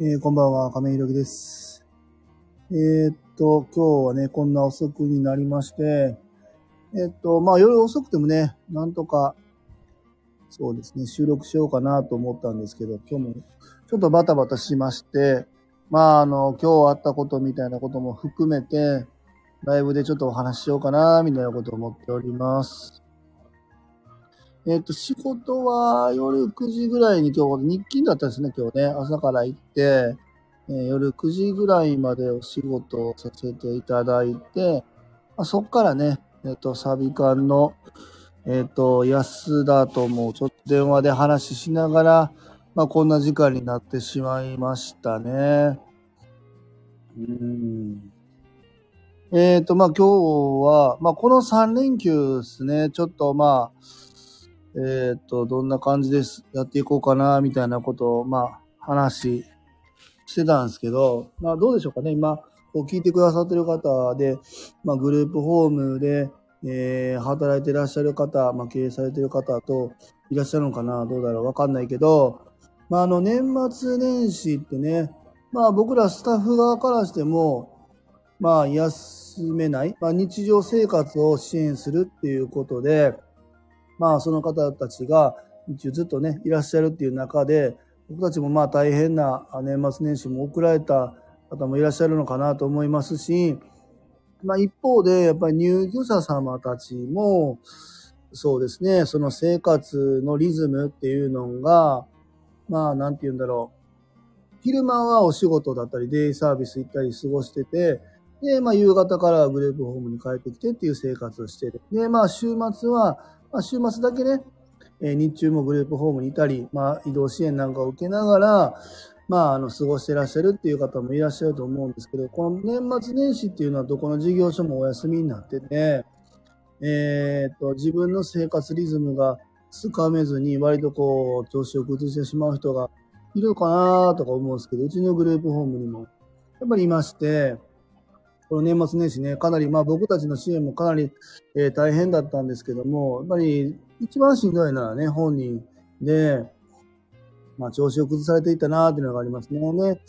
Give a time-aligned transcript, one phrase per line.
[0.00, 1.84] えーこんばんは、亀井ろきです。
[2.70, 6.16] えーっと、今日はね、こんな遅くになりまして、
[6.94, 9.34] えーっと、まあ夜遅くてもね、なんとか、
[10.50, 13.34] そうですね、収録しようかなと思ったんですけど、今日も
[13.88, 15.46] ちょっとバタバタしまして、
[15.90, 19.04] まああの、今日あったことみたいなことも含めて、
[19.64, 23.02] ライブでちょっとお話ししようかな、みたいなことを思っております。
[24.70, 28.84] えっ、と、仕事は夜9時ぐらいに今日、日勤だったんですね、今日ね。
[28.84, 30.14] 朝から行って、
[30.68, 34.84] えー夜9時ぐらいまでお仕事をさせていただいて、
[35.38, 37.72] まあ、そっからね、えっ、と、サビ館の、
[38.44, 42.32] えっ、と、安田ともちょっと電話で話ししながら、
[42.74, 45.80] まあ、こんな時間になってしまいましたね。
[47.16, 48.12] うん。
[49.32, 54.08] えっ、と、まあ、今日は、まあ、この3連休ですね、ちょっとまあ、
[54.86, 59.44] えっ、と、どんな感じです、やっていこうかな、みたいなことを、まあ、話
[60.26, 62.36] してたんですけど、まあ、どうでしょうかね、今、
[62.72, 64.36] こう聞いてくださってる方で、
[64.84, 66.30] まあ、グループホームで、
[66.64, 69.92] えー働いてらっしゃる方、まあ、経営されてる方と
[70.30, 72.40] いらっしゃるのかな、どうだろう、わかんないけど、
[72.88, 75.10] まあ、あの、年末年始ってね、
[75.52, 77.88] まあ、僕らスタッフ側からしても、
[78.40, 83.14] まあ、休めない、まあ、日常生活を支援するっていうことで、
[83.98, 85.36] まあ、その方たちが、
[85.68, 87.76] 一応ずっとね、いらっしゃるっていう中で、
[88.08, 91.14] 僕たちもまあ大変な年末年始も送られた
[91.50, 93.58] 方もいらっしゃるのかなと思いますし、
[94.42, 97.58] まあ一方で、やっぱり入居者様たちも、
[98.32, 102.06] そうですね、その生活のリズムっていうのが、
[102.68, 103.78] まあなんて言うんだろう。
[104.62, 108.00] 昼間はお仕事だったり、デイサービス行ったり過ごしてて、
[108.42, 111.80] で、まあ夕方からグループホームに帰ってきてっていう生活をしてる。
[111.92, 113.18] で、まあ週末は、
[113.52, 114.42] まあ週末だけね、
[115.00, 118.74] えー日中もグループホームにいたり、まあ移動支援なんかを受けながら、
[119.28, 126.04] まああの過ごしてらっしゃるっていう方もいらっしゃると思うんですけど、この年末年始っていうのはどこの事業所もお休みになってて、
[126.80, 129.38] えーっと、自分の生活リズムが
[129.70, 132.88] つかめずに割とこう調子を崩してしまう人が
[133.34, 136.06] いるのかなとか思うんですけど、うちのグループホームにも
[136.60, 137.56] やっぱりいまして、
[138.48, 141.12] この年末年始ね、かなり、まあ僕たちの支援もかなり、
[141.54, 145.62] えー大変だったんですけども、やっぱり一番しんどいのはね、本人
[146.00, 146.44] で、
[147.58, 149.60] まあ調子を崩されていたなっていうのがありますね。
[149.60, 150.00] ね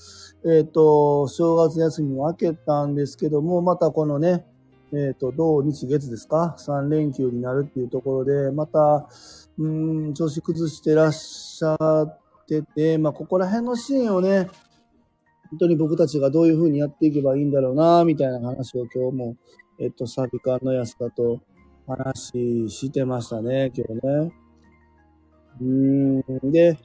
[0.46, 4.46] えっ、と、正月休みも明けたんですけども、またこのね、
[4.94, 9.10] えっ、と、土日月ですか ?3 連休になるっていうところで、また、
[9.58, 14.48] うん、調子崩してらっしゃってて、まあここら辺の支援をね、
[15.52, 19.36] 本当に僕たちがどういうふうにやっていけばいいんだろうな、みたいな話を今日も、
[19.80, 21.40] えっと、サビカの安田と
[21.88, 24.32] 話してましたね、今日ね。
[25.62, 25.64] う
[26.48, 26.78] ん、で、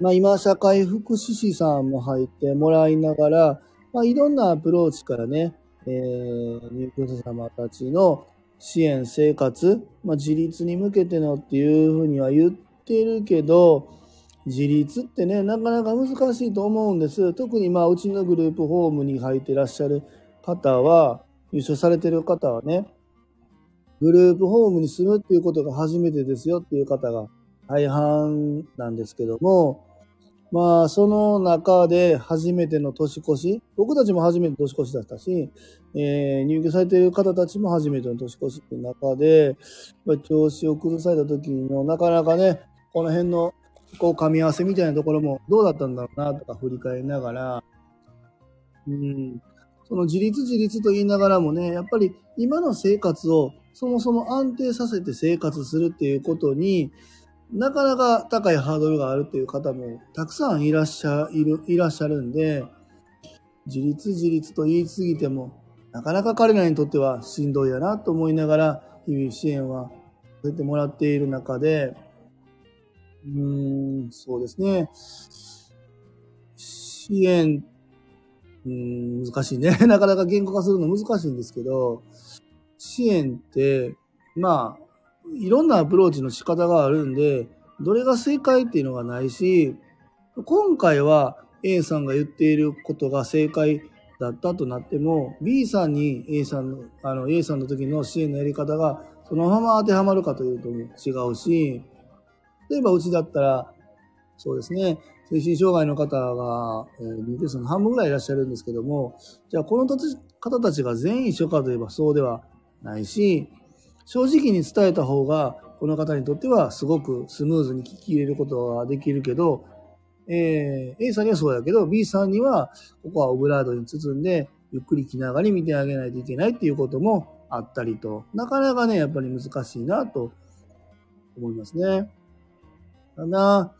[0.00, 3.60] まあ今、社会福祉士さんも入ってもらいながら、
[3.92, 5.54] まあいろんなアプローチからね、
[5.86, 8.26] えー、入居者様たちの
[8.58, 12.50] 支援、生活、まあ自立に向けてのっていうふうには言っ
[12.84, 13.88] てるけど、
[14.48, 17.32] 自立ってね、なかなか難しいと思うんです。
[17.34, 20.02] 特にまあ、うちのグループホームに入ってらっしゃる
[20.42, 21.22] 方は、
[21.52, 22.86] 優勝されてる方はね、
[24.00, 27.26] グループホームに住むっていうことが初めてですよっていう方が
[27.68, 29.84] 大半なんですけども、
[30.50, 35.50] まあ、その中で初めての年越し、僕たちも初めて年越しだったし、
[35.94, 39.56] えー入居されている方たちも初めての年越しっていう中で、
[40.22, 43.52] 調子を崩された時の、なかなかね、この辺の
[43.98, 47.64] こう噛み合わせみたいなところもどうだったんだろうなとか振り返りながら、
[48.86, 49.42] うん、
[49.88, 56.92] その自立自立と言いながらもね、やっぱり今の生活をそもそも安定させて生活するっていうことに
[57.52, 62.64] なかなか高いハードルがあるっていう方もたくさんいらっしゃいる、いらっしゃるんで、
[63.66, 69.90] 自立自立と言い過ぎても、なかなか彼らにとってはしんどいやなと思いながら、日々支援は
[70.42, 71.96] させてもらっている中で、
[73.36, 74.88] うん、そうですね。
[76.56, 77.64] 支援、
[78.66, 79.70] うん、難しいね。
[79.86, 82.02] なかなか言語化するの難しいんですけど、
[82.78, 83.96] 支援って、
[84.36, 84.88] まあ、
[85.34, 87.48] いろんなアプローチの仕方があるんで、
[87.80, 89.76] どれが正解っていうのがないし、
[90.44, 93.82] 今回は A さんが言っていることが正解
[94.20, 101.82] だったとなっても、B さんに A さんの、あの、A さんの時の支援のやり方がそのまま当てはまるかというと違うし、
[102.70, 103.72] 例えばうちだったら、
[104.36, 104.98] そうですね、
[105.30, 109.16] 精神障害の方が、えー、入居者の半分ぐらいいらっしゃるんですけども、
[109.50, 109.86] じゃあこの
[110.40, 112.42] 方たちが全員一緒かといえばそうでは
[112.82, 113.48] ないし、
[114.06, 119.64] 正直に伝えた方が、この方にとってはすごくスムーズに聞き入れることができるけど、
[120.28, 122.70] えー、A さんにはそうだけど、B さんには、
[123.02, 130.32] ここはオブラードに包んで、ゆっくり気長に見てあげないといけないっていうこともあったりと、なかなかね、やっぱり難しいなと
[131.36, 132.10] 思いますね。
[133.18, 133.74] ただ、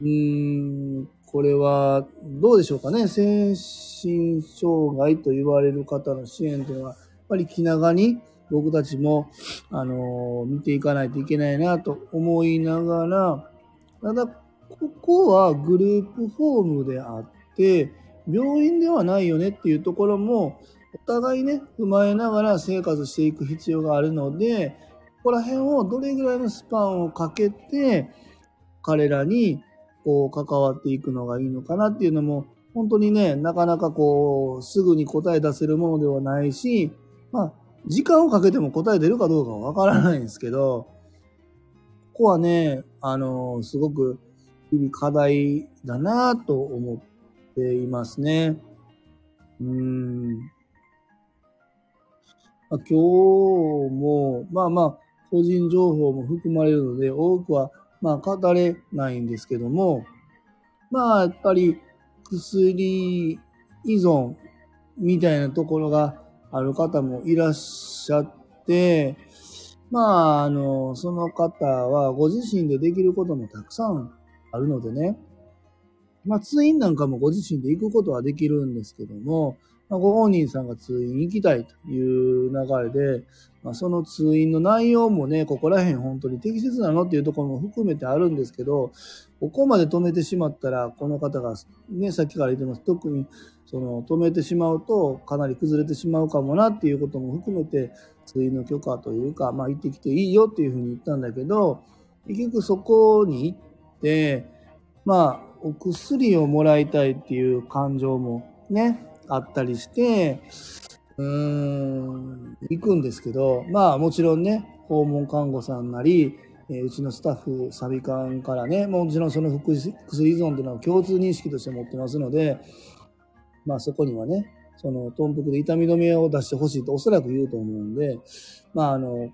[0.00, 3.06] うーん、これはどうでしょうかね。
[3.06, 6.98] 精神障害と言われる方の支援というのは、やっ
[7.28, 8.18] ぱり気長に
[8.50, 9.30] 僕たちも、
[9.70, 13.50] あのー、見ていかないといけないなと思いながら、
[14.02, 17.92] ただ、ここはグループホームであって、
[18.28, 20.60] 病院ではないよねっていうところも、
[20.92, 24.76] お互いね、踏まえながら生活していく必要があるので、
[25.22, 28.10] ここら辺をどれぐらいのスパンをかけて、
[28.82, 29.62] 彼らに
[30.04, 36.90] こう関わっていくのがいいのかなっていうのも、本当にね、なかなかこう、すぐに答え出せるものではないし、
[37.30, 37.52] まあ、
[37.86, 40.86] 時間をかけても答え出るかどうかはわからないんですけど、
[42.14, 44.18] ここはね、あの、すごく
[44.70, 48.56] 日々課題だなと思っていますね。
[49.60, 50.38] うん。
[52.70, 54.98] まあ、今日も、まあまあ、
[55.30, 57.70] 個人情報も含まれるので、多くは、
[58.02, 60.04] まあ、語れないんですけども、
[60.90, 61.80] まあ、やっぱり、
[62.24, 63.38] 薬
[63.84, 64.34] 依存
[64.98, 68.34] みたいなところがある方もいらっしゃっ
[68.66, 69.16] て、
[69.90, 74.12] まあ、あの、その方はご自身でできることもたくさん
[74.52, 75.16] あるのでね、
[76.24, 79.56] まあ、通院なんかもご自身で行くことはできるんですけども、
[79.92, 83.24] まあ、ご本人さんが通院行きたいという流れで、
[83.62, 88.90] まあ、その通院の内容もね、ここら辺本当に適切なのっていうところも含めてあるんですけど、
[89.38, 91.56] ここまで止めてしまったら、この方が、
[91.90, 92.80] ね、さっきから言ってます。
[92.80, 93.26] 特に、
[93.66, 97.92] その、止めてしまうと、かなり崩れてしまうかもなっていうことも含めて、
[98.24, 101.82] 通院の許可というか、まあ、行ってきていいよっていうふうに言ったんだけど、
[102.26, 104.46] 結局そこに行って、
[105.04, 110.42] まあ、お薬をもらいたいっていう感情もね、あったりして、
[111.16, 116.38] うーん、行くんですけど、まあもちろんね、訪問看護さんなり、
[116.68, 119.76] え、うちのスタッフ、サビ館からね、もちろんその薬依
[120.36, 122.58] 存というのは共通認識として持ってますので、
[123.64, 128.18] まあそこにはね、その、豚腹で痛み止めを出してほしいとおそらく言うと思うんで、
[128.74, 129.30] まああの、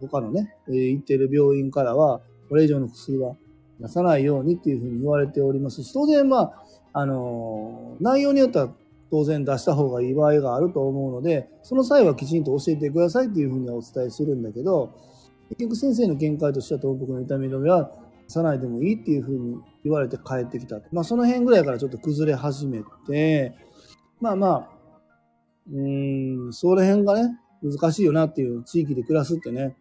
[0.00, 3.36] 他のね、え、行ってる病院からは、これ以上の薬は
[3.80, 6.54] 出さないようにっていうふうに言われておりますし、当然まあ、
[6.92, 8.72] あの、内容によっては
[9.10, 14.94] 当然出した方がいい場合があると思うので、その際はきちんと教えてくださいっていうふうにはお伝えしてるんだけど、
[15.50, 17.90] 結局先生の見解としては東北の痛み止めは
[18.26, 20.80] 出さないでもいいっていうふうに言われて帰ってきた。
[20.92, 23.54] まあその辺ぐらいからちょっと崩れ始めて、
[24.20, 24.70] まあまあ、
[25.72, 29.76] うーん、その辺がね、難しいよなっていう地域で暮らすってね、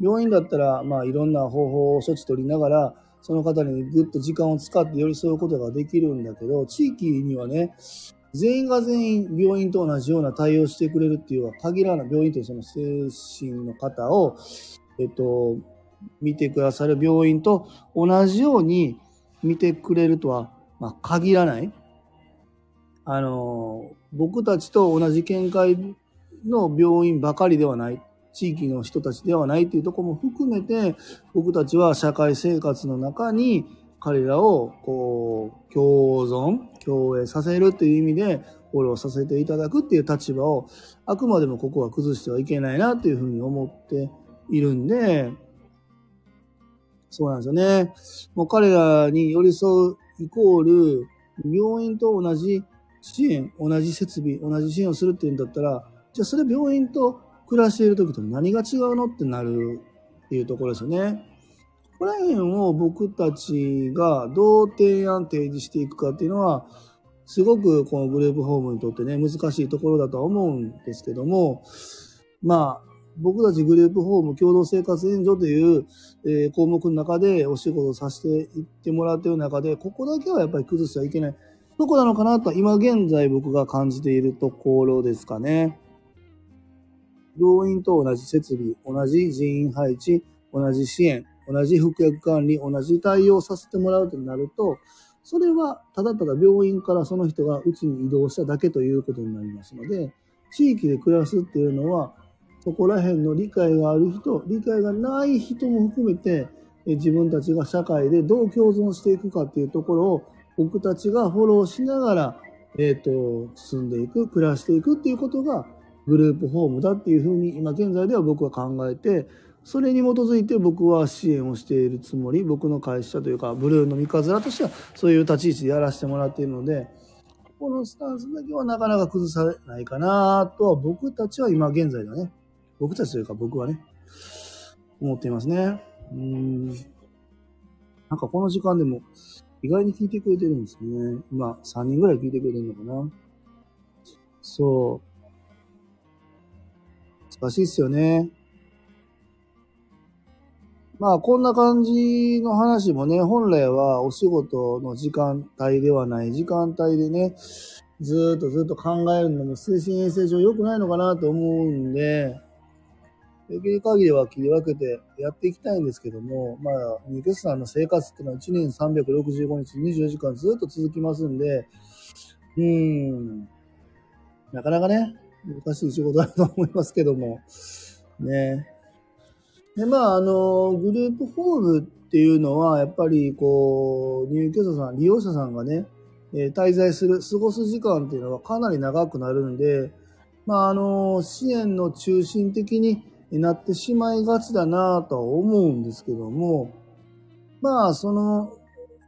[0.00, 7.74] 病院だったら、まあいろんな方法を処置取りながら、その方にぐっと時間を使って寄り添うことができるんだけど、地域にはね、
[8.34, 13.08] 全員が全員病院と同じような対応してくれるっていうのは限らない、病院というその精
[13.38, 14.36] 神の方を、
[14.98, 15.56] えっと、
[16.20, 19.00] 見てくださる病院と同じように
[19.42, 21.72] 見てくれるとは、まあ、限らない。
[23.04, 25.96] あの、僕たちと同じ見解
[26.46, 28.02] の病院ばかりではない。
[28.34, 30.94] 地域の人たちではないっていうとこも含めて、
[31.34, 33.66] 僕たちは社会生活の中に
[34.00, 40.68] 彼らをこう共存、共栄させるっていう意味でフォローさせていただくっていう立場を
[41.06, 44.10] あくまでもここは崩してはいけないなっていうふうに思って
[44.50, 45.32] いるんで、
[47.10, 47.92] そうなんですよね。
[48.34, 51.06] もう彼らに寄り添うイコール、
[51.44, 52.62] 病院と同じ
[53.00, 59.80] 支援、同じ設備、同じ支援をするっていうんだったら、じゃあそれ病院と暮らしている時と何が違うのってなる
[60.26, 61.24] っていうところですよね。
[61.98, 66.64] ここら辺を僕たちがどう提案提示していくかっていうのは、
[67.26, 71.64] すごくこのグループホームにとってね、難しいところだとは思うんですけども、
[72.40, 72.88] まあ、
[73.18, 75.86] 僕たちグループホーム共同生活援助という、
[76.24, 81.34] え、項目の中でお仕事をさせていってもらっている中で、ここだけはやっぱり崩してはいけない。
[81.78, 85.80] どこなのかなと今現在僕が感じているところですかね。
[87.36, 94.78] 病院と同じ設備、同じ人員配置、同じ支援、同じ服薬管理、同じ対応させてもらうとなると、
[95.22, 100.12] それはただただ病院からその人がうちに移動しただけということになりますので、
[100.50, 102.14] 地域で暮らすっていうのは、
[102.60, 106.48] そこら辺の理解がある人、理解がない人も含めて、
[106.86, 110.22] 自分たちが社会でどう共存していくかっていうところを
[110.56, 112.40] 僕たちがフォローしながら、
[112.78, 115.66] えっ、ー、と、進んでいく、暮らしていくっていうことが
[116.06, 119.28] グループホームだっていうふうに今現在では僕は考えて
[119.68, 126.88] それに基づいて僕は支援をしているつもり僕の会社というかブルーの三日面としてはそういう立ち位置でやらせてもらっているので
[127.58, 132.32] このスタンスだけはなかなか崩されないかなとは僕たちは今現在だね
[132.80, 133.78] 僕たちというか僕はね
[135.02, 135.78] 思っていますね。
[136.12, 136.68] うん。
[136.68, 136.78] なん
[138.18, 139.02] かこの時間でも
[139.62, 141.20] 意外に聞いてくれてるんですね。
[141.30, 143.10] 今3人ぐらい聞いてくれてるのかな。
[144.40, 145.08] そう。
[147.38, 148.30] 難しいっすよね。
[150.98, 157.36] まあ、こんな感じの話もね、本来はお仕事の時間帯ではない時間帯でね、
[158.00, 162.40] ずっとずっと考えるのも精神衛生上良くないのかなと思うんで、
[163.48, 171.68] できる限りは切り分けてやっていきたいんですけども、まあ、ニケスさんの生活っていうのは1年365日24時間ずっと続きますんで、
[172.56, 173.48] うーん、
[174.52, 175.14] なかなかね、
[175.64, 177.40] 難しい仕事だと思いますけども、
[178.18, 178.77] ね。
[179.78, 185.86] で、まあ、あの、グループホームっていうのは、やっぱり、こう、入居者さん、利用者さんがね、
[186.34, 189.92] え、滞在する、過ごす時間っていうのはかなり長くなるんで、
[190.46, 196.72] まあ、あの、支援の中心的になってしまいがちだなとは思うんですけども、
[197.60, 198.58] まあ、その、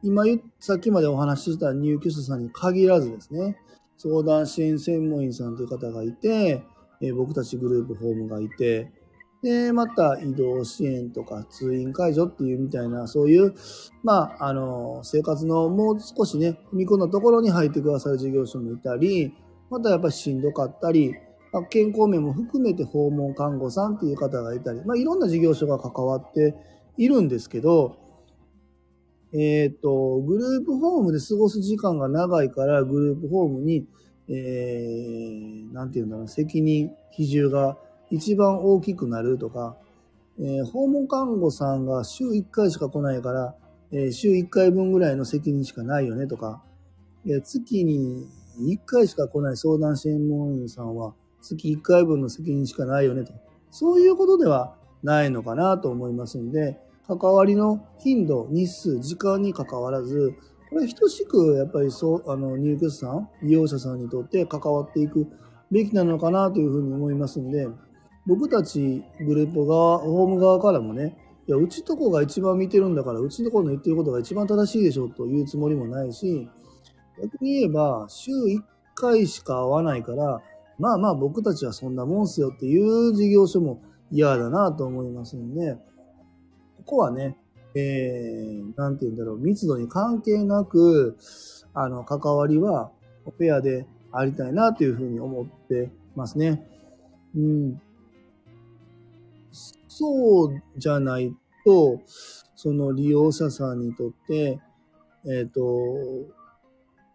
[0.04, 0.22] 今
[0.60, 3.58] さっきまでお話しした入居者さんに限らずですね、
[3.98, 6.62] 相談支援専門員さんという方がいて、
[7.00, 8.92] え、僕たちグループホームがいて、
[9.42, 13.54] で、また移動支援とか通院介助っていうみたいな、そういう、
[14.02, 19.32] まあ、あの、生活のもう少しね、踏み込んだところに入ってくださる事業所もいたり、
[19.70, 21.14] またやっぱりしんどかったり、
[21.52, 26.54] まあ、健康面も含めて訪問看護さんっていう方がいたり、まあ、いろんな事業所が関わって
[26.98, 27.96] いるんですけど、
[29.32, 33.86] えっ、ー、と、グループホームで過ごす時間が長いから、グループホームに、
[34.28, 37.78] えー、なんていうんだろう、責任、比重が
[38.10, 39.76] 一番大きくなるとか、
[40.38, 43.54] えー、訪問看護さんが週1回しか来ないから、
[43.92, 46.62] えー、週1回分ぐらいの責任しかないよねとか、
[47.26, 48.26] えー、月に
[48.60, 53.32] 1回しか来ない相談専門員さんは月1回分の責任しかないよねと。
[53.70, 60.34] そういうことではないのかなと思いますんで、関わりの頻度、日数、時間に関わらず、
[60.70, 65.26] これ等しくやっぱりそう、あの、入居者さん、利用者さんにとって関わっていく
[65.70, 67.66] べきなのかなというふうに思いますんで、
[68.26, 71.16] 僕たちグループ側、ホーム側からもね、
[71.48, 76.48] いや、うちとこが一番見てるんだから、うちの子の言ってることが一番正しいでしょというつもりもないし、
[77.20, 78.62] 逆に言えば、週1
[78.94, 80.40] 回しか会わないから、
[80.78, 85.76] まあまあ僕たちはそんなもんすよっていう事業所も嫌だなと思いますんで、
[86.78, 87.36] ここはね、
[87.74, 91.16] えー、なんて言うんだろう、密度に関係なく、
[91.74, 92.90] あの、関わりは
[93.24, 96.66] フェアでありたいなというふうに思ってますね。
[97.36, 97.80] うん。
[100.00, 101.30] そうじゃない
[101.66, 102.00] と、
[102.54, 104.58] その利用者さんにとって、
[105.26, 105.60] えっ、ー、と、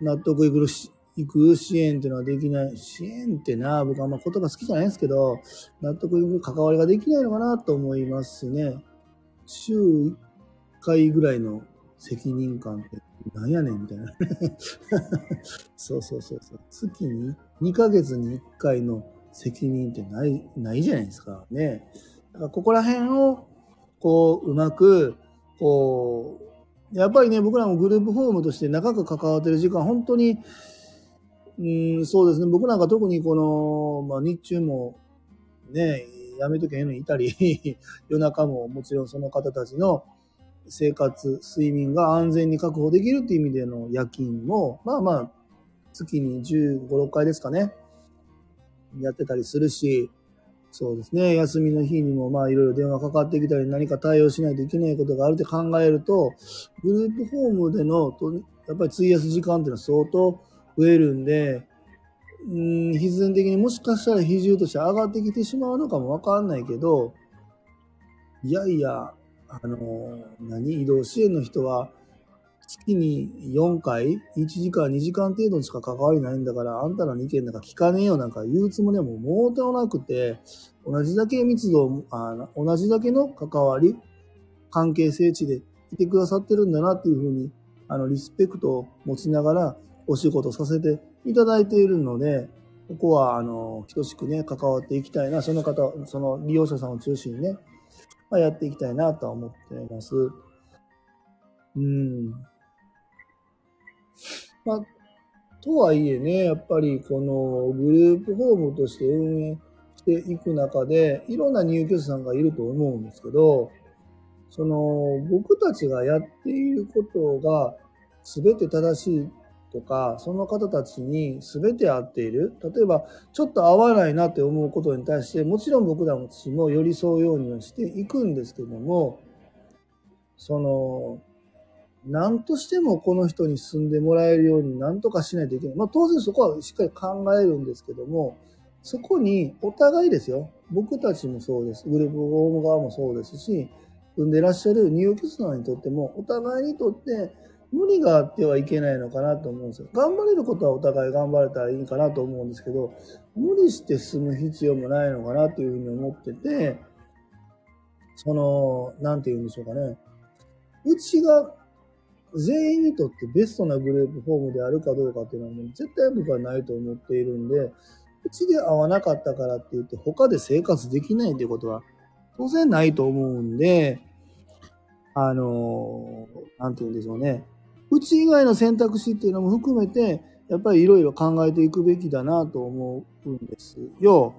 [0.01, 0.67] 納得いく、
[1.15, 2.77] いく支援っていうのはできない。
[2.77, 5.39] 支援ってな、僕はあんま言葉好きじゃないんですけど、
[5.81, 8.77] 納得いく関わりができないのかなと思いますね。
[9.47, 10.15] 週1
[10.81, 11.63] 回ぐらいの
[11.97, 13.01] 責任感って
[13.33, 14.13] なんやねんみたいな。
[15.75, 16.59] そうそうそうそう。
[16.69, 21.91] 月に2ヶ月に1回の責任ってない、ないじゃないですかね。
[22.35, 23.47] だからここら辺を、
[23.99, 25.15] こう、うまく、
[25.57, 26.39] こ
[26.93, 30.37] う、やっぱりね、僕らもグループホームとして長く関わってる時間、本当に、
[31.57, 34.99] うん、そうですね、僕なんか特にこの、まあ、日中も、
[35.71, 36.05] ね、
[36.37, 37.33] やめときゃいいのにいたり、
[38.09, 40.03] 夜中ももちろんその方たちの
[40.67, 45.31] 生活、睡眠が安全に確保できるっていう意味での夜勤も、まあまあ、
[45.93, 47.73] 月に15、6回ですかね、
[48.99, 50.11] やってたりするし、
[50.77, 51.35] そうですね。
[51.35, 56.33] 休みの日にもまあいろいろ電話かかってきたり何か対応しないといけないことがあるって考えると、
[56.83, 58.13] グループホームでの、
[58.67, 60.37] やっぱり費やす時間っていうのは相当
[60.77, 61.65] 増えるんで、
[62.45, 67.13] うん、必然的にもしかしたら比重として上がってきてしまうのかもわかんないけど、
[68.43, 69.13] いやいや、
[69.47, 69.77] あの、
[70.41, 70.81] 何？
[70.81, 71.89] 移動支援の人は、
[72.67, 80.39] 月に4回、1時間、2時間程度しか関わりないんだから、あんたらの意見なんか聞かねえよなんか言うつもりはもうもうてもなくて、
[80.85, 83.95] 同じだけ密度、あ同じだけの関わり、
[84.69, 87.51] 関係性値でいてくださってるんだなっていうふうに、
[87.87, 92.49] あの、リスペクトを持ちながらお仕事させていただいているので、
[92.87, 97.57] ここは、あの、等しくね、関わっていきたいな、その方、その利用者さんを中心にね、
[98.29, 100.15] まあ、やっていきたいなとは思っています。
[101.75, 102.33] うん。
[104.65, 104.85] まあ、
[105.61, 109.57] とはいえね、やっぱりこのグループホームとして運営
[109.97, 113.71] していく中で、いろんな入居者さんがいると思うんですけど、
[114.49, 117.75] その、僕たちがやっていることが
[118.23, 119.29] 全て正しい
[119.71, 122.53] とか、その方たちに全て合っている。
[122.63, 129.19] 例えば、ちょっと合わないなって思うことに対して、もちろん僕らも私も寄り添うようにはしていくんですけども、
[130.37, 131.21] その、
[132.07, 135.75] 何としてもこの人に住んでもらえるように何とかしないといけない。
[135.75, 138.37] まあ当然そこはしっかり考えるんですけども、
[138.81, 140.49] そこにお互いですよ。
[140.71, 141.89] 僕たちもそうです。
[141.89, 143.69] グループホーム側もそうですし、
[144.15, 147.35] 産んでらっしゃる入居者にとっても、お互いにとって
[147.71, 149.87] 無理があってはいけないのかなと思うんですよ。
[149.91, 152.93] 頑張れることはお互い頑張れたらいいかなと思うんですけど、
[153.35, 156.79] 無理して進む必要もないのかなというふうに思ってて、
[158.15, 159.97] その、なんて言うんでしょうかね。
[160.85, 161.53] うちが
[162.37, 167.71] 全員にとってベストなグループフォームであるかどうかっていうのはもう絶対僕はないと思っているんで、
[168.23, 171.81] うちで合わなかったからって言って他で生活できないっていうことは
[172.37, 174.01] 当然ないと思うんで、
[175.13, 177.45] あのー、なんて言うんでしょうね。
[177.91, 184.33] うち以外の選択肢っていうのも含めて、やっぱりいろいろ考えていくべきだなと思うんですよ。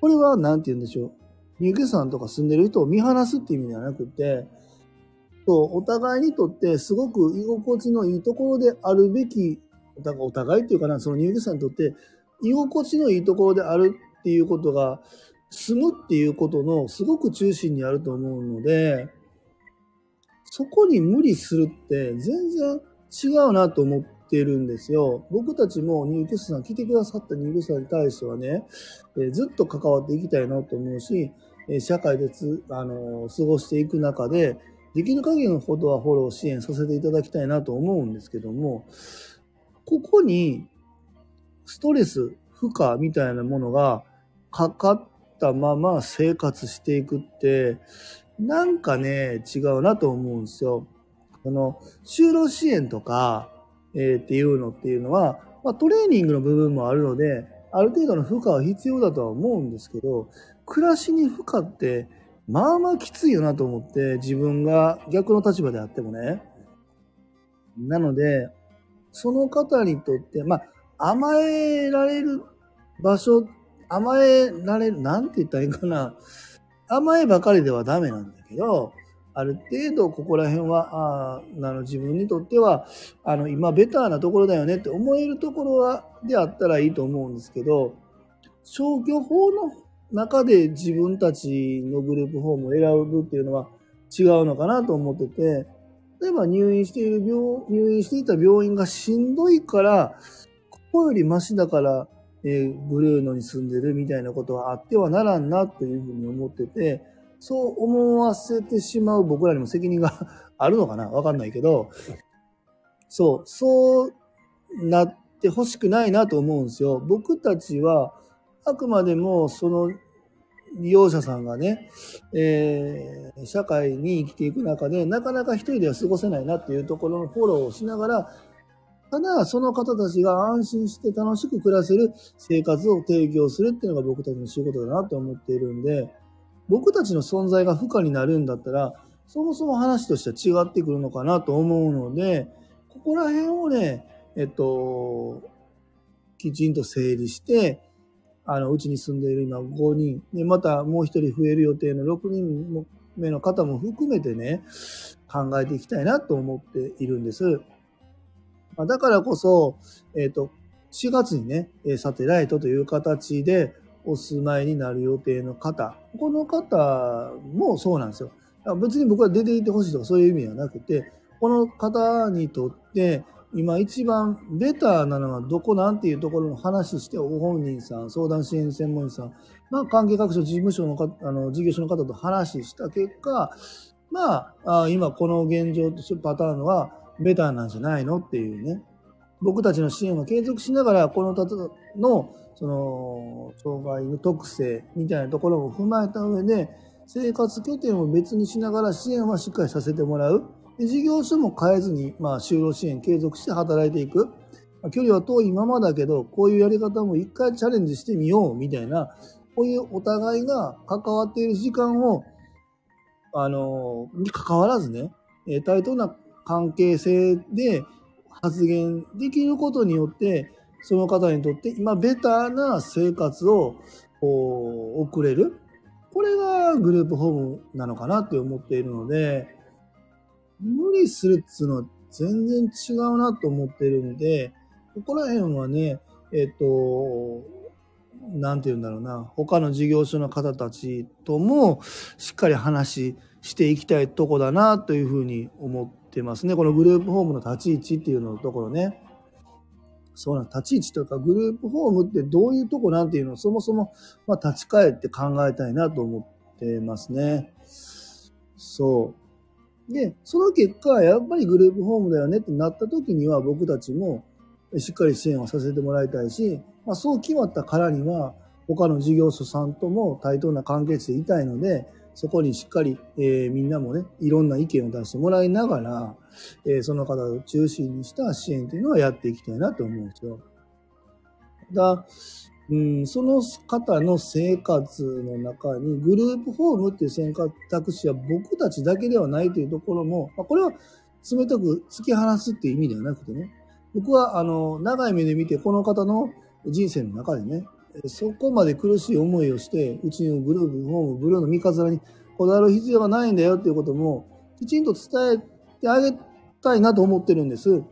[0.00, 1.12] これは何て言うんでしょう。
[1.60, 4.46] 入居さんとか住んでる人を見放すっていう意味ではなくて、
[5.46, 9.60] そうお互いにとってすごく居心地のいいところであるべき、
[10.18, 11.94] お互いっていうかな、その入居者にとって
[12.42, 15.00] 居心地のいいところであるっていうことが、
[15.50, 19.08] 住むっていうことのすごく中心にあると思うので、
[20.50, 22.80] そこに無理するって全然
[23.24, 25.26] 違うなと思ってるんですよ。
[25.30, 28.64] 僕たちも入居者さん、来てくださった入居者に対してはね、
[29.16, 31.30] えずっと関わっていきたいなと思うし、
[31.78, 32.30] 社会で、
[32.70, 34.58] あの過ごしていく中で、
[34.94, 38.86] できる限りのことはフォロー支援させていただきたいなと思うんですけども、
[39.84, 40.68] ここに
[41.66, 44.04] ストレス、負荷みたいなものが
[44.50, 45.08] かかっ
[45.40, 47.78] たまま生活していくって、
[48.38, 50.86] なんかね、違うなと思うんですよ。
[51.42, 53.50] その、就労支援とか、
[53.94, 60.30] えー、っていうのっていうのは、まあ、トレーニングの部分もあるので、ある程度の負荷は必要だとは思うんですけど、
[60.66, 62.08] 暮らしに負荷って
[62.48, 66.42] まあまあきついよなと思って、自分が逆の立場であってもね。
[67.78, 68.48] なので、
[69.12, 70.56] その方にとって、ま
[70.98, 72.42] あ、甘えられる
[73.02, 73.46] 場所、
[73.88, 76.14] 甘えられる、なんて言ったらいいかな。
[76.88, 78.92] 甘えばかりではダメなんだけど、
[79.36, 82.86] ある程度ここら辺は、ああの自分にとっては、
[83.24, 87.94] あの、今ベターなところだよねって思えるところは、であったらいいと思うんですけど、
[88.62, 89.72] 消去法の
[90.14, 93.68] 中で自分たちのグループホームを選ぶっていうのは
[94.16, 95.66] 違うのかなと思ってて、
[96.20, 100.14] 例えば入院している病、入院していた病院がしんどいから、
[100.70, 102.08] ここよりマシだから、
[102.44, 107.02] えー、ブルーノに住んでるみたいなことはあってはならんなというふうに思ってて、
[107.40, 110.12] そう思わせてしまう僕らにも責任が
[110.56, 111.08] あるのかな？
[111.08, 111.90] わかんないけど、
[113.08, 114.12] そう、そう
[114.80, 117.00] なってほしくないなと思うんですよ。
[117.00, 118.14] 僕たちは、
[118.64, 119.90] あくまでもその
[120.74, 121.90] 利用者さんがね、
[122.32, 128.30] えー、社会に生きていく中で、なかなか一人では過ごせないなっていうところのフォローをしながら、
[129.10, 136.12] ただ、その方たちが安心して楽しく暮らせる生活を提供するっていうのが僕たちの仕事だなと思っているんで、
[136.68, 138.92] 僕たちの存在が不可になるんだったら、
[139.28, 142.48] そもそも話としては違ってくるのかなと思うので、
[142.88, 144.04] ここら辺をね、
[144.36, 145.42] えっと、
[146.38, 147.80] きちんと整理して、
[148.46, 154.62] あの、うちに住んでいる今5人、で、またもう1人増える予定の6人目の方も含めてね、
[155.30, 157.60] 考えていきたいなと思っているんです。
[158.76, 159.76] まだからこそ、
[160.16, 160.50] えっ、ー、と、
[160.92, 168.30] 4月にね、サテライトという形でお住まいになる予定の方、この方もそうなんですよ。
[168.80, 179.34] 別に僕は出ていてほしいとかそういう意味ではなくて、この方にとって今一番ベターなのはどこなんていうところの話して、ご本人さん、相談支援専門員さん、
[179.70, 183.50] まあ、関係各所事務所のか、あの、事業所の方と話した結果、
[184.10, 188.82] まあ、あ今この現状というパターンはベターなんじゃないのっていうね。
[189.40, 191.56] 僕たちの支援は継続しながら、この方
[191.96, 196.70] の、その、障害の特性みたいなところを踏まえた上で、
[197.06, 200.44] 生活拠点を別にしながら支援はしっかりさせてもらう。
[200.78, 204.28] 事業所も変えずに、まあ、就労支援継続して働いていく。
[204.90, 209.16] 距離は遠いままだけど、こういうやり方も一回チャレンジしてみよう、みたいな、
[209.56, 212.24] こういうお互いが関わっている時間を、
[213.32, 215.10] あの、に関わらずね、
[215.64, 217.84] 対等な関係性で
[218.42, 220.50] 発言できることによって、
[220.82, 223.76] その方にとって今ベターな生活を、
[224.20, 225.58] 送れる。
[226.14, 229.53] これがグループホームなのかなって思っているので、
[230.60, 234.52] 無理するっつうのは全然違うなと思ってるんで、
[234.94, 235.98] ここら辺はね、
[236.32, 237.42] えっ、と、
[238.32, 241.80] なんて言うんだろうな、他の事業所の方たちとも
[242.16, 246.56] しっかり話していきたいとこだなというふうに思ってますね。
[246.56, 249.00] このグループホームの立ち位置っていうのところね。
[250.14, 253.92] そうなん、立ち位置というかグループホームってどういうとこなんていうのをそもそも、
[254.26, 256.20] まあ、立ち返って考えたいなと思
[256.54, 257.52] ってますね。
[258.56, 259.23] そう。
[259.88, 264.24] で、その結果、やっぱりグループホームだよねってなった時には僕たちも
[264.78, 268.34] しっかり支援をさせてもらいたいし、まあ、そう決まったからには
[268.66, 276.14] 他の事業所さんとも対等な関係性でいたいので、そこにしっかり、えー、みんなもね、いろんな意見を出してもらいながら、
[276.64, 280.40] えー、その方を中心にした支援というのはやっていきたいなと思うんですよ。
[281.72, 282.06] だ
[282.70, 287.34] うん、その方の生活の中にグループホームっていう選
[287.70, 293.50] 択肢は僕たちだけではないというところも、まあ、これは冷たく突き放すっていう意味ではなくてね、
[293.94, 296.30] 僕はあの長い目で見てこの方の
[296.66, 297.64] 人生の中でね、
[298.06, 302.00] そこまで苦しい思いをして、うちのグループホーム、ブルーの三日面に
[302.36, 304.26] こだわる必要がないんだよっていうことも、
[304.58, 305.02] きちんと伝
[305.34, 306.16] えてあげ
[306.60, 307.82] たいなと思ってるんです。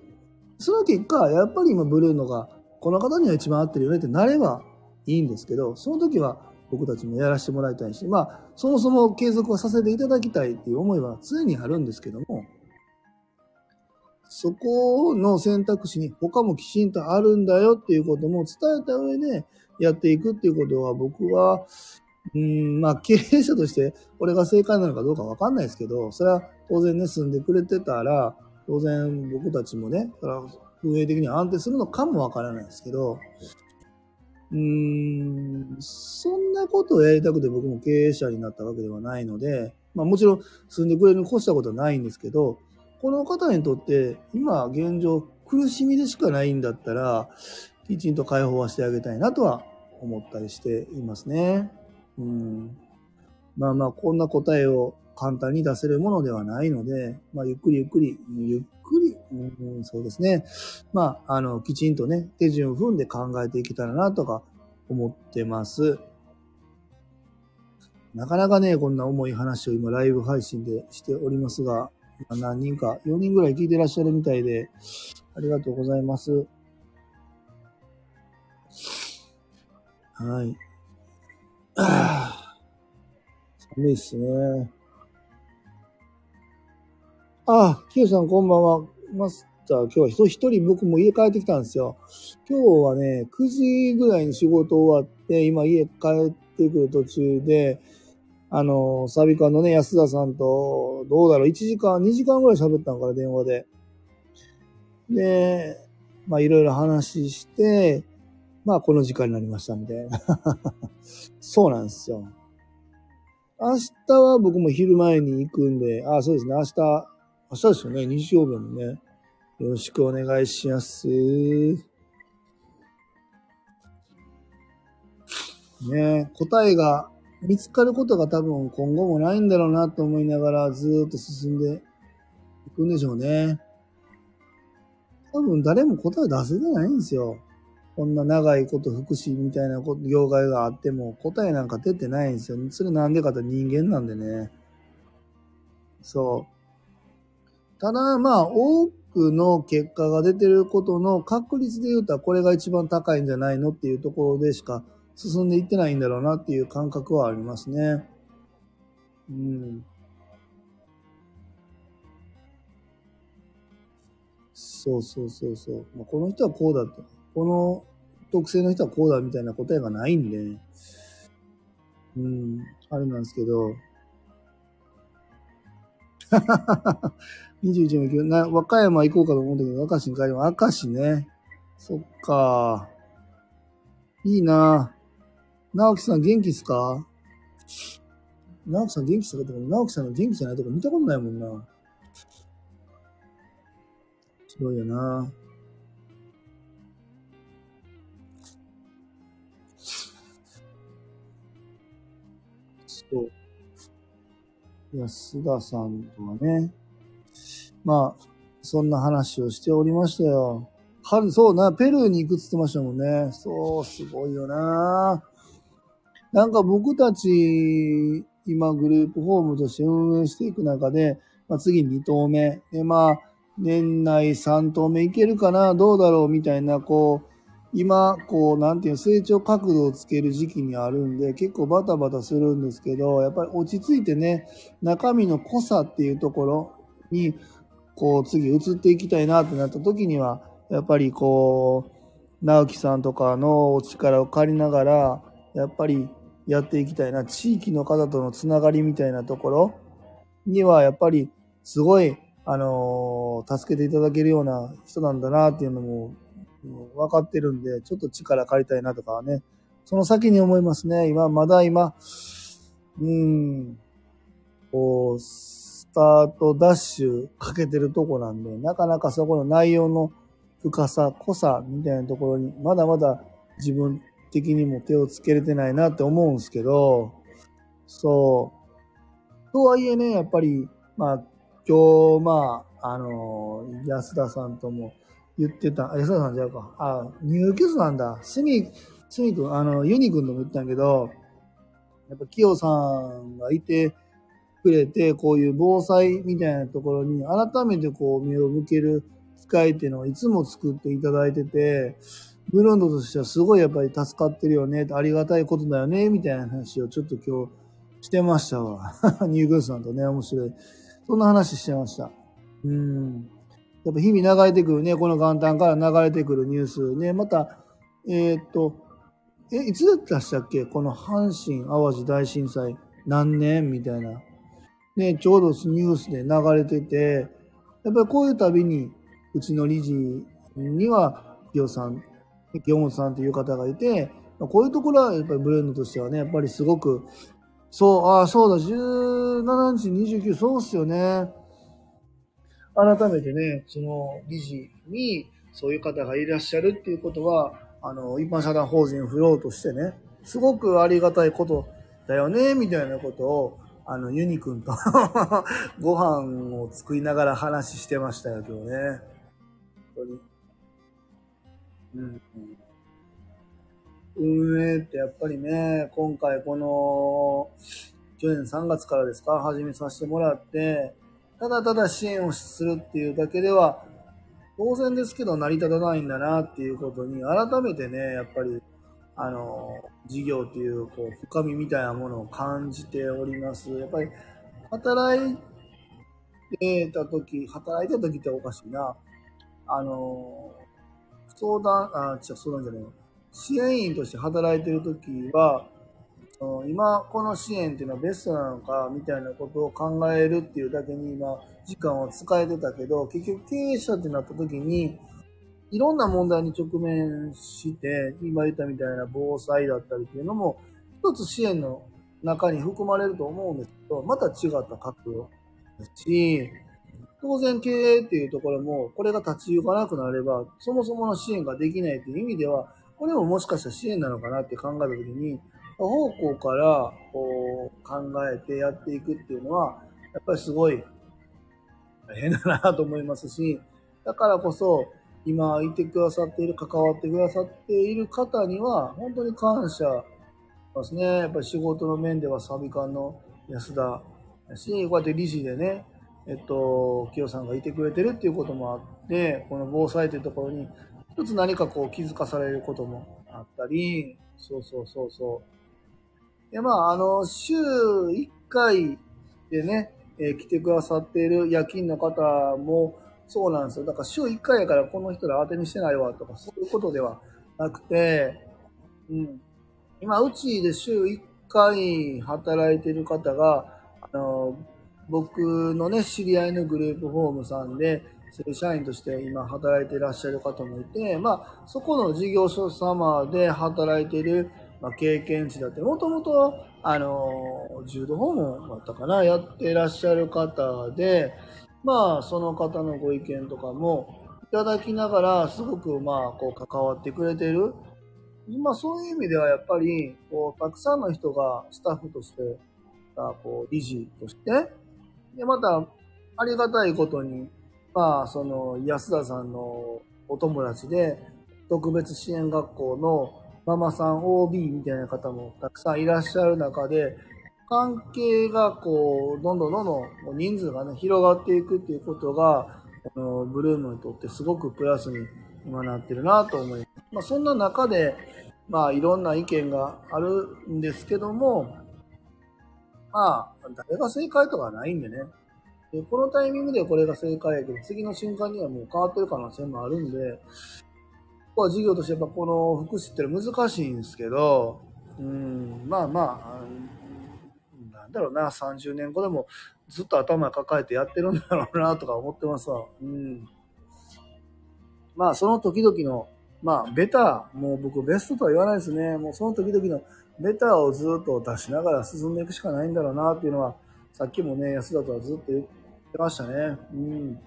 [0.58, 2.48] その結果、やっぱり今ブルーのが、
[2.82, 4.60] この方には一番合ってるよねってなれば
[5.06, 6.36] いいんですけど、その時は
[6.68, 12.44] 僕たちもやらせてもらいたいし、まあ、そもそも継続はさせていただきたいっていう思いは常にあるんですけども、
[14.28, 19.44] そこの選択肢に他もきちんとあるんだよっていうことも伝えた上で
[19.78, 21.64] やっていくっていうことは僕は、
[22.34, 28.34] うん、まあ経営者としてこれが正解なのかどうかわかんないですけど、それは当然ね、住んでくれてたら、
[28.66, 30.48] 当然僕たちもね、それは
[30.82, 33.18] 運営的には安定するのかもわからないですけど、
[34.50, 42.58] うーん、そんなことをやりたくて僕も経営者になったわけではないので、まあもちろん住んでくれるに越したことはないんですけど、
[43.00, 47.28] この方にとって今現状苦しみでしかないんだったら、
[47.86, 49.64] きちんと解放はしてあげたいなとは
[50.00, 51.70] 思ったりしていますね。
[52.18, 52.76] うん。
[53.56, 60.44] まあまあ、こんな答えを簡単に出せるものではないので、まあ、ゆっくりゆっくり、ゆっくり、うん、そうですね。
[60.92, 64.42] まあ、あの、きちんとね、手順を踏んで考えていけたらなとか
[64.88, 65.98] 思ってます。
[68.14, 71.90] なかなかね、こんな重い話を今ライブ配信でしておりますが、
[72.30, 74.70] 何人か、4人ぐらい聞いてらっしゃるみたいで、
[75.34, 76.46] ありがとうございます。
[80.14, 80.56] はい。
[83.74, 84.70] 寒いっすね。
[87.44, 88.86] あ、キヨさんこんばんは。
[89.16, 91.96] マスター、今日は人一人僕も家帰ってきたんですよ。
[92.48, 95.90] 今日はね、9時ぐらいに仕事終わって、今家帰
[96.30, 97.80] ってくる途中で、
[98.48, 103.66] あの、サビカのね、安田さんと、どうだろう、1時間、2時間ぐらい喋ったのから、電話で。
[105.10, 105.76] で、
[106.28, 108.04] まあ、いろいろ話して、
[108.64, 110.20] まあ、この時間になりました、みたいな。
[111.40, 112.22] そうなんですよ。
[113.58, 113.76] 明
[114.06, 117.11] 日は僕も昼前に行くんで、あ、そうですね、明日、
[117.52, 118.98] 明日ですよね、日曜日もね。
[119.58, 121.06] よろしくお願いします。
[125.90, 127.10] ね答えが
[127.42, 131.82] 見つかることが多分今後もないんだろうなと思いながらずっと進んで
[132.68, 133.60] いくんでしょうね。
[135.34, 137.36] 多分誰も答え出せてないんですよ。
[137.96, 142.56] こんな長いこと福祉みたいなこと業界があっても答えなんか出てないんですよ。
[142.70, 144.50] それなんでかって人間なんでね。
[146.00, 146.61] そう。
[147.82, 154.84] ただまあ多くの結果が出てることの確率で言うとこれが一番高いんじゃないのっていうところでしか
[155.16, 158.08] 進んでいってないんだろうなっていう感覚はありますね。
[159.28, 159.84] うん。
[164.54, 165.86] そうそうそうそう。
[165.96, 167.02] まあ、この人はこうだって、
[167.34, 167.84] この
[168.30, 170.58] 特性の人はこうだみたいな答えがないんで、
[172.16, 173.74] うん、あれなんですけど、
[177.62, 180.56] 21の9な、和歌山行こうかと思うんだけど、明石に帰ります。
[180.60, 181.28] 明石ね。
[181.78, 182.88] そっか。
[184.24, 184.94] いいな
[185.74, 187.06] 直樹さん元気っすか？
[188.66, 189.42] 直樹さん元気っすか？
[189.42, 191.66] って直樹さんの元気じゃないとか見たことないもんな。
[194.48, 195.32] すごいよな。
[204.94, 206.70] 安田さんとはね。
[207.84, 208.26] まあ、
[208.60, 210.68] そんな話をしておりましたよ。
[211.02, 213.30] 春、そうな、ペルーに行くっつってましたもんね。
[213.32, 215.22] そう、すごいよな。
[216.32, 222.62] なんか僕たち、今グループホームとして運営していく中で、まあ、次2投目。
[222.70, 223.18] で、まあ、
[223.58, 227.31] 年内3投目いけるかなどうだろうみたいな、こう、
[227.74, 234.46] 今、こう、なんていう成長角度をつける時期にあるんで、結構バタバタするんですけど、やっぱり落ち着いてね、
[234.82, 236.72] 中身の濃さっていうところ
[237.10, 237.34] に、
[237.96, 241.90] こう、次移っていきたいなってなった時には、やっぱりこ
[242.42, 245.22] う、直樹さんとかのお力を借りながら、
[245.54, 246.08] やっぱり
[246.46, 247.24] やっていきたいな。
[247.24, 249.74] 地域の方とのつながりみたいなところ
[250.46, 251.30] には、やっぱり
[251.62, 256.14] すごい、あの助けていただけるような人なんだなっていうのも、
[256.62, 259.42] 分かってるんで、ちょっと力借りたいなとかはね、
[259.84, 261.08] その先に思いますね。
[261.08, 261.94] 今、まだ今、
[263.00, 263.78] うん、
[264.70, 270.12] こう、スタートダッシュかけてるとこなんで、なかなかそこの内容の
[270.62, 273.22] 深さ、濃さみたいなところに、まだまだ
[273.58, 277.12] 自分的にも手をつけれてないなって思うんですけど、
[277.86, 278.52] そ
[279.48, 279.52] う。
[279.52, 281.22] とはいえね、やっぱり、まあ、
[281.68, 284.92] 今日、まあ、あの安田さんとも
[285.46, 286.70] 言ってた、安田さんじゃうか。
[286.78, 288.18] あ、ニューキスなんだ。
[288.22, 288.70] スミ、
[289.08, 291.10] スミ君、あの、ユニ君とも言ったんやけど、
[292.08, 293.94] やっぱ、キヨさんがいて
[294.62, 299.02] くれて、こういう防災みたいなところに、改めてこう、目を向ける
[299.40, 301.96] 機会っていうのをいつも作っていただいてて、
[302.50, 307.52] ブロンドとしてはすごいやっぱり助かってるよね、ありがたいことだよね、みたいな話をちょっと今日
[308.02, 308.94] してましたわ。
[309.28, 310.52] ニューグースさんとね、面白い。
[311.06, 312.10] そんな話してました。
[312.64, 313.28] うん。
[313.84, 317.58] やっぱ日々流れてくるね、この元旦から流れてくるニュースね、また、
[318.08, 318.74] えーっと、
[319.52, 320.64] え、いつだったしたっけ？
[320.64, 323.70] この阪神淡路大震災何年？
[323.70, 324.20] みたいな。
[324.96, 327.28] ね、ちょうどニュースで流れてて、
[327.84, 328.90] やっぱりこういうたびに、
[329.34, 329.94] うちの理事
[330.56, 332.02] には、ギオさん、
[332.64, 337.02] 清本さんという方がいて、こういうところはやっぱりブレンドとしてはね、やっぱりすごく、
[337.70, 341.28] そう、ああ、そうだ、17日29、そうっすよね。
[342.74, 349.92] 改めてね、その理事にそういう方がいらっしゃるっていうことは、あの、一般社団法人フローとしてね、
[350.24, 351.68] すごくありがたいこと
[352.06, 354.72] だよね、みたいなことを、あの、ユニ君と
[355.80, 359.00] ご飯を作りながら話してましたよ、今日ね。
[359.94, 360.20] 本当に。
[361.96, 362.22] うん。
[364.14, 367.50] 運営ってやっぱりね、今回この、
[368.18, 370.94] 去年3月からですか、始めさせてもらって、
[371.42, 373.84] ただただ支援をするっていうだけでは、
[374.56, 378.62] 当然ですけど成り立たないんだなっていうことに、改めてね、やっぱり、
[379.16, 383.72] あの、事業っていう、こう、深みみたいなものを感じております。
[383.72, 384.10] やっぱり、
[384.70, 385.36] 働い
[386.60, 388.94] てた時、働いてた時っておかしいな。
[389.66, 390.54] あの、
[391.26, 392.84] 相談、あ、違う、相談じゃない
[393.32, 395.66] 支援員として働いてる時は、
[396.68, 404.98] 今この支援っていうのはベストなのかみたいなことを考えるっていうだけに今時間を使えてたけど結局経営者ってなった時に
[405.70, 410.60] いろんな問題に直面して今言ったみたいな防災だったりっていうのも
[410.98, 411.82] 一つ支援の
[412.22, 415.30] 中に含まれると思うんですけどまた違った角度
[415.78, 416.50] ですし
[417.20, 425.38] 当然経営っていうところもこれが立ち行かなくなればそもそもの支援ができないという意味ではこれももしかしたら支援なのかなって考えた時に
[425.78, 427.94] 方向からこう考
[428.32, 429.82] えてやっていくっていうのは、
[430.12, 430.82] やっぱりすごい
[432.08, 433.60] 大変だなと思いますし、
[434.04, 434.92] だからこそ
[435.24, 439.84] 今いてくださっている、関わってくださっている方には本当に感謝し
[440.74, 441.02] ますね。
[441.02, 444.02] やっぱり仕事の面ではサビ館の安田
[444.48, 445.84] だし、こうやって理事でね、
[446.26, 450.68] えっと、清さんがいてくれてるっていうこともあって、この防災というところに
[451.12, 455.61] 一つ何かこう気づかされることもあったり、そうそうそうそう。
[456.52, 458.98] で、まあ、あの、週1回
[459.50, 462.20] でね、えー来てくださっている夜勤の方
[462.58, 463.86] もそうなんですよ。
[463.86, 467.18] だから週1回やからこの人ら当てにしてないわとかそういうことでは
[467.58, 468.46] なくて、
[469.10, 469.40] うん。
[470.00, 473.64] 今、うちで週1回働いてる方が、
[474.12, 474.58] あの、
[475.08, 484.50] 僕のね、知り合いのグループホームさんで、正社員として今働いていらっしゃる方もいて、まあ、そこの事業所様で働いている、
[484.82, 491.32] まあ、経験値だって、もともと、あの、柔道訪問だったかな、やっていらっしゃる方で、
[491.84, 497.72] まあ、その方のご意見とかもいただきながら、すごく、まあ、こう、関わってくれてる。
[498.58, 502.58] まあ、そういう意味では、やっぱり、こう、たくさんの人がスタッフとして、
[503.14, 504.50] あこう、理事として、
[505.36, 507.48] で、また、ありがたいことに、
[507.94, 511.20] まあ、その、安田さんのお友達で、
[511.68, 517.16] 特別支援学校の、ママさん OB みたいな方もたくさんいらっしゃる中で、
[517.68, 522.82] 関係がこう、どんどんどんどん人数がね、広がっていくっていうことが、
[523.14, 525.26] このブルームにとってすごくプラスに
[525.64, 526.88] 今なってるなと思います。
[527.12, 528.14] まあそんな中で、
[528.68, 531.76] まあいろんな意見があるんですけども、
[533.12, 535.18] まあ、誰が正解とかないんでね。
[535.92, 540.40] でこのタイミングでこれが正解やけど、次の瞬間にはもう変わってる可能性もあるんで、
[541.54, 544.82] こは授業としてやっぱこの福祉って難しいんですけど、
[545.18, 549.46] うん、まあまあ、なんだろうな、30年後でも
[549.88, 552.84] ずっと頭抱えてやってるんだろうなとか思ってますわ。
[553.00, 553.48] うん。
[555.14, 556.28] まあその時々の、
[556.62, 559.18] まあベター、もう僕ベストとは言わないですね。
[559.18, 560.02] もうその時々の
[560.40, 563.76] ベターをずっと出しながら進んでいくしかないんだろうなっていうのは、
[564.12, 566.78] さっきもね、安田とはずっと言ってましたね。
[566.92, 567.40] うん。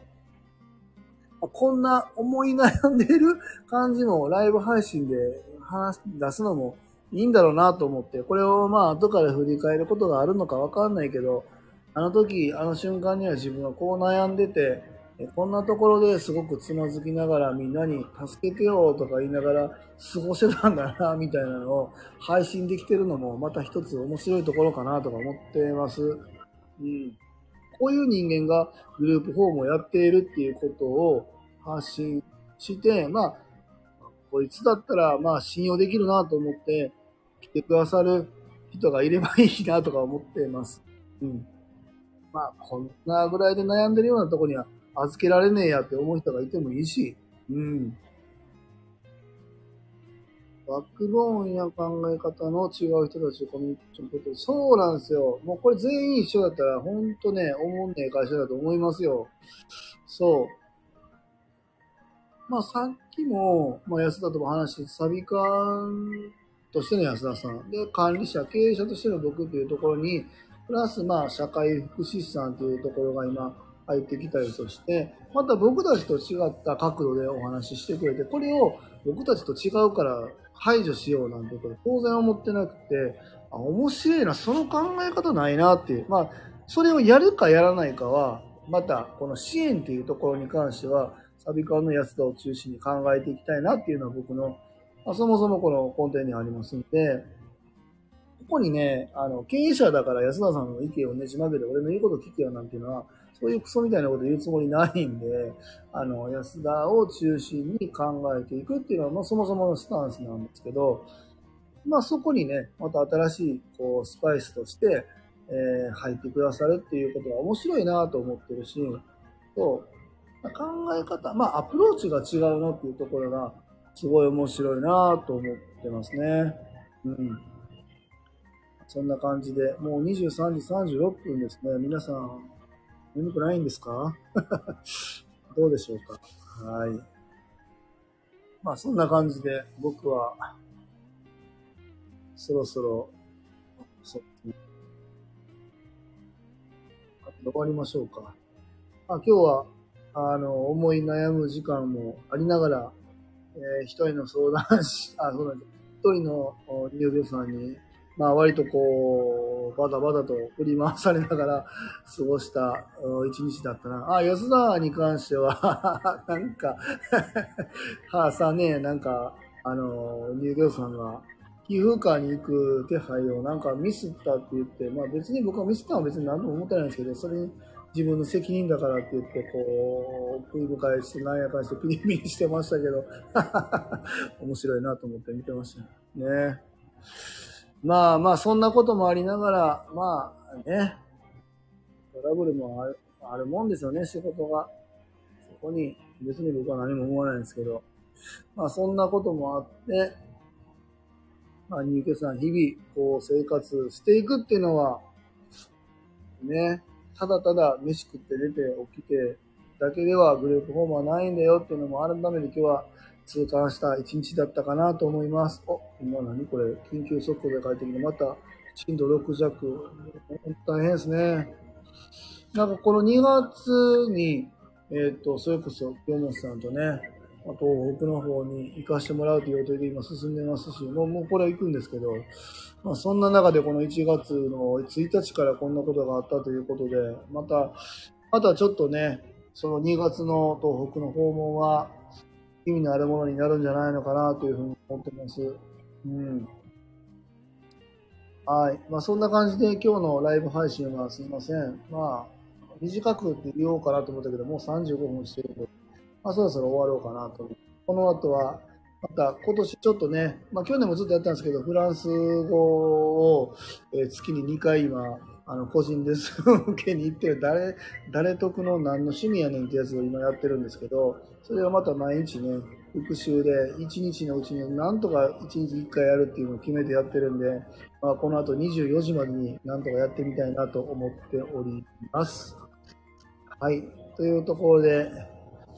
[1.39, 5.15] こんな思い悩んでる感じもライブ配信で
[5.61, 6.75] 話出すのも
[7.11, 11.45] いいんだろうなと思って、これをまあ後から振り返ることがあるのかわかんないけど、
[11.93, 14.83] あの時、あの瞬間には自分はこう悩んでて、
[15.35, 26.19] こんなところですごくつまずきながらみんなに助けてよとか言いながら過ごしてたんだな、みたいなのを配信できてるのもまた一つ面白いところかなとか思ってます。
[26.81, 27.17] うん。
[27.79, 31.27] こういう人間がグループ4もやっているっていうことを
[31.63, 32.23] 発信
[32.57, 33.35] して、まあ、
[34.31, 36.91] こいつだったらまあ信用できるなと思って
[37.41, 38.27] 来てくださる
[38.71, 40.83] 人がいればいいなとか思っています。
[41.21, 41.47] うん。
[42.33, 47.15] まあ、こんなぐらいで悩んでるようなとこには預けられねえやって思う人がいてもいいし、
[47.49, 47.97] うん。
[50.67, 54.35] バックボーンや考え方の違う人たちをコミュニケーション取って。
[54.35, 55.39] そうなんですよ。
[55.43, 59.27] もうこれ全員一緒だったら、ほんとね、思んねえ会社だと思いますよ。
[60.07, 60.47] そう。
[62.49, 66.31] まあさっきも、まあ安田とも話して、サビカン
[66.71, 67.69] としての安田さん。
[67.69, 70.25] で、管理者、経営者としての僕っていうところに、
[70.67, 73.55] プラスまあ社会福祉士さんというところが今、
[73.87, 83.19] 入ってきたりとして、また僕たちと違った角度でお話ししてくれて、これを僕たちと違うから排除しようなんてこれ当然思ってなくて、
[83.51, 86.05] あ、面白いな、その考え方ないなっていう。
[86.09, 86.29] まあ、
[86.67, 94.57] それをやるかやらないかは、またこの支援っていうところに関しては、サビカンの安田を中心に考えていきたいなっていうのは僕の、
[95.05, 97.23] まあ、そもそもこの根底にありますんで、
[98.39, 103.05] ここにね、あの、経営者だから安田さんの意見をねじ曲げて俺の言うこと聞けよなんていうのは、
[103.39, 105.53] そういうクソみたいなこと言うつもりないんで、
[105.91, 111.05] あの、安田を中心に考えていくっていうのは、まあ、そもそものスタンスなんですけど、
[111.85, 115.05] まあそこにね、また新しい、こう、スパイスとして、
[115.47, 118.81] えー、入ってくださるっていうことは面白いなと思ってるし、
[119.55, 119.83] そ
[120.43, 123.53] う、考え方、まあアプローチが違うのっていうところが、
[123.93, 126.53] すごい面白いなと思ってますね。
[127.05, 127.39] うん。
[128.87, 131.71] そんな感じで、もう23時36分ですね。
[131.79, 132.54] 皆さん、
[133.15, 134.15] 眠くないんですか？
[135.55, 135.99] どうでしょう
[136.59, 136.65] か？
[136.65, 136.99] はい。
[138.63, 140.35] まあそんな感じで僕は
[142.35, 143.09] そろそろ、
[144.03, 144.19] そ
[147.43, 148.21] 終わりましょうか。
[149.07, 149.65] まあ今日は、
[150.13, 152.91] あの、思い悩む時間もありながら、
[153.55, 155.71] えー、一人の相談し、あ、そうなんです。
[155.99, 156.55] 一人の
[156.93, 157.77] 入業さんに
[158.17, 161.65] まあ割とこう、バタバタと振り回されながら
[162.17, 162.85] 過ごした
[163.29, 164.15] 一日だったな。
[164.15, 166.77] あ、安田に関しては なんか
[168.11, 171.21] はあさね、なんか、あの、入業さんが、
[171.67, 177.51] 皮膚科に行く手配をなんかミスったって言って、まあ別に僕はミスったのは別に何とも思ってないんですけど、それに
[177.95, 183.03] 自分の責任だからって言って、こう、食い深いして、なんやかんしてピリピリしてましたけど、
[184.45, 185.81] 面白いなと思って見てました
[186.19, 186.61] ね。
[187.85, 190.95] まあまあ、そんなこともありながら、まあね、
[192.11, 194.67] トラブルもあるあるもんですよね、仕事が。
[195.61, 197.83] そこに、別に僕は何も思わないんですけど、
[198.55, 200.13] まあそんなこともあって、
[201.69, 205.01] まあ入居さん日々、こう生活していくっていうのは、
[206.41, 206.81] ね、
[207.19, 208.61] ただただ飯食って出て
[208.95, 209.37] 起きて
[209.79, 212.85] だけではグループホームはないんだよっていうのも改めて今日は
[213.25, 215.63] 痛感した一日だったかなと思います。
[215.67, 218.35] お、今何これ緊急速報で書いてきて、また
[218.75, 219.89] 震度6弱。
[220.67, 221.53] 大変ですね。
[222.53, 224.47] なんかこの2月に、
[224.91, 227.01] えっ、ー、と、それこそ清本さんとね、
[227.59, 232.11] 東北の方に行かしてもらうという予定で今進んでますし、もうもうこれは行くんですけど、
[232.83, 236.95] まあ、そんな中でこの1月の1日からこんなことがあったということで、
[237.31, 237.71] また、
[238.31, 239.19] またちょっとね、
[239.53, 241.89] その2月の東北の訪問は、
[242.65, 245.55] 意味のあるものになるんじゃないのかなというふうに思ってます。
[246.05, 246.47] うん。
[248.45, 248.79] はい。
[248.89, 251.79] まあそんな感じで今日のライブ配信はすいません。
[251.89, 252.35] まあ、
[252.81, 255.67] 短くって言おうかなと思ったけど、もう35分してるんで、
[256.23, 257.49] まあそろそろ終わろうかなと。
[257.87, 258.59] この後は、
[259.01, 263.55] また今年ちょっとね、まあ去年もずっとやったんですけど、フランス語を、
[263.93, 267.75] え月に2回今、あの、個人レッスン受けに行ってる、誰、
[268.11, 271.17] 誰得の何の趣味やねんってやつを今やってるんですけど、
[271.47, 272.59] それをまた毎日ね、
[272.91, 277.45] 復習で1日のうちになんとか1日1回やるっていうのを決めてやってるんで、
[278.01, 282.57] まあ、この後24時までになんとかやってみたいなと思っております。
[283.59, 283.83] はい。
[284.17, 285.11] というところで、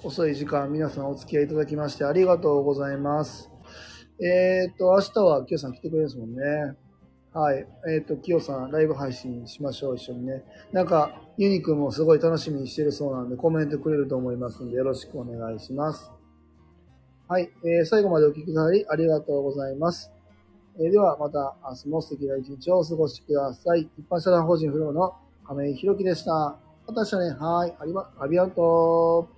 [0.03, 3.49] 遅い時間皆さんお付き合いいただきましてありがとうございます。
[4.23, 6.77] えっ、と、明日はキヨさん来てくれるんですもんね。
[7.37, 7.67] はい。
[7.87, 10.43] えっ、と、キヨさん、ライブ配信しましょう、一緒にね。
[10.71, 16.11] なんか、ユニくんもすごい楽しみにしてるそうなんで、コメントくれると思いますので、よろしくお願いします。
[17.27, 17.51] はい。
[17.63, 20.11] えー最後までお聞きくださりありがとうございます。
[20.79, 23.87] えーでは、また明日も素敵な一日をお過ごしください。
[23.99, 25.13] 一般社団法人フローの
[25.45, 26.31] 亀井宏樹でした。
[26.87, 27.35] また明日ね。
[27.39, 27.75] はい。
[27.79, 29.29] ありば、アビアント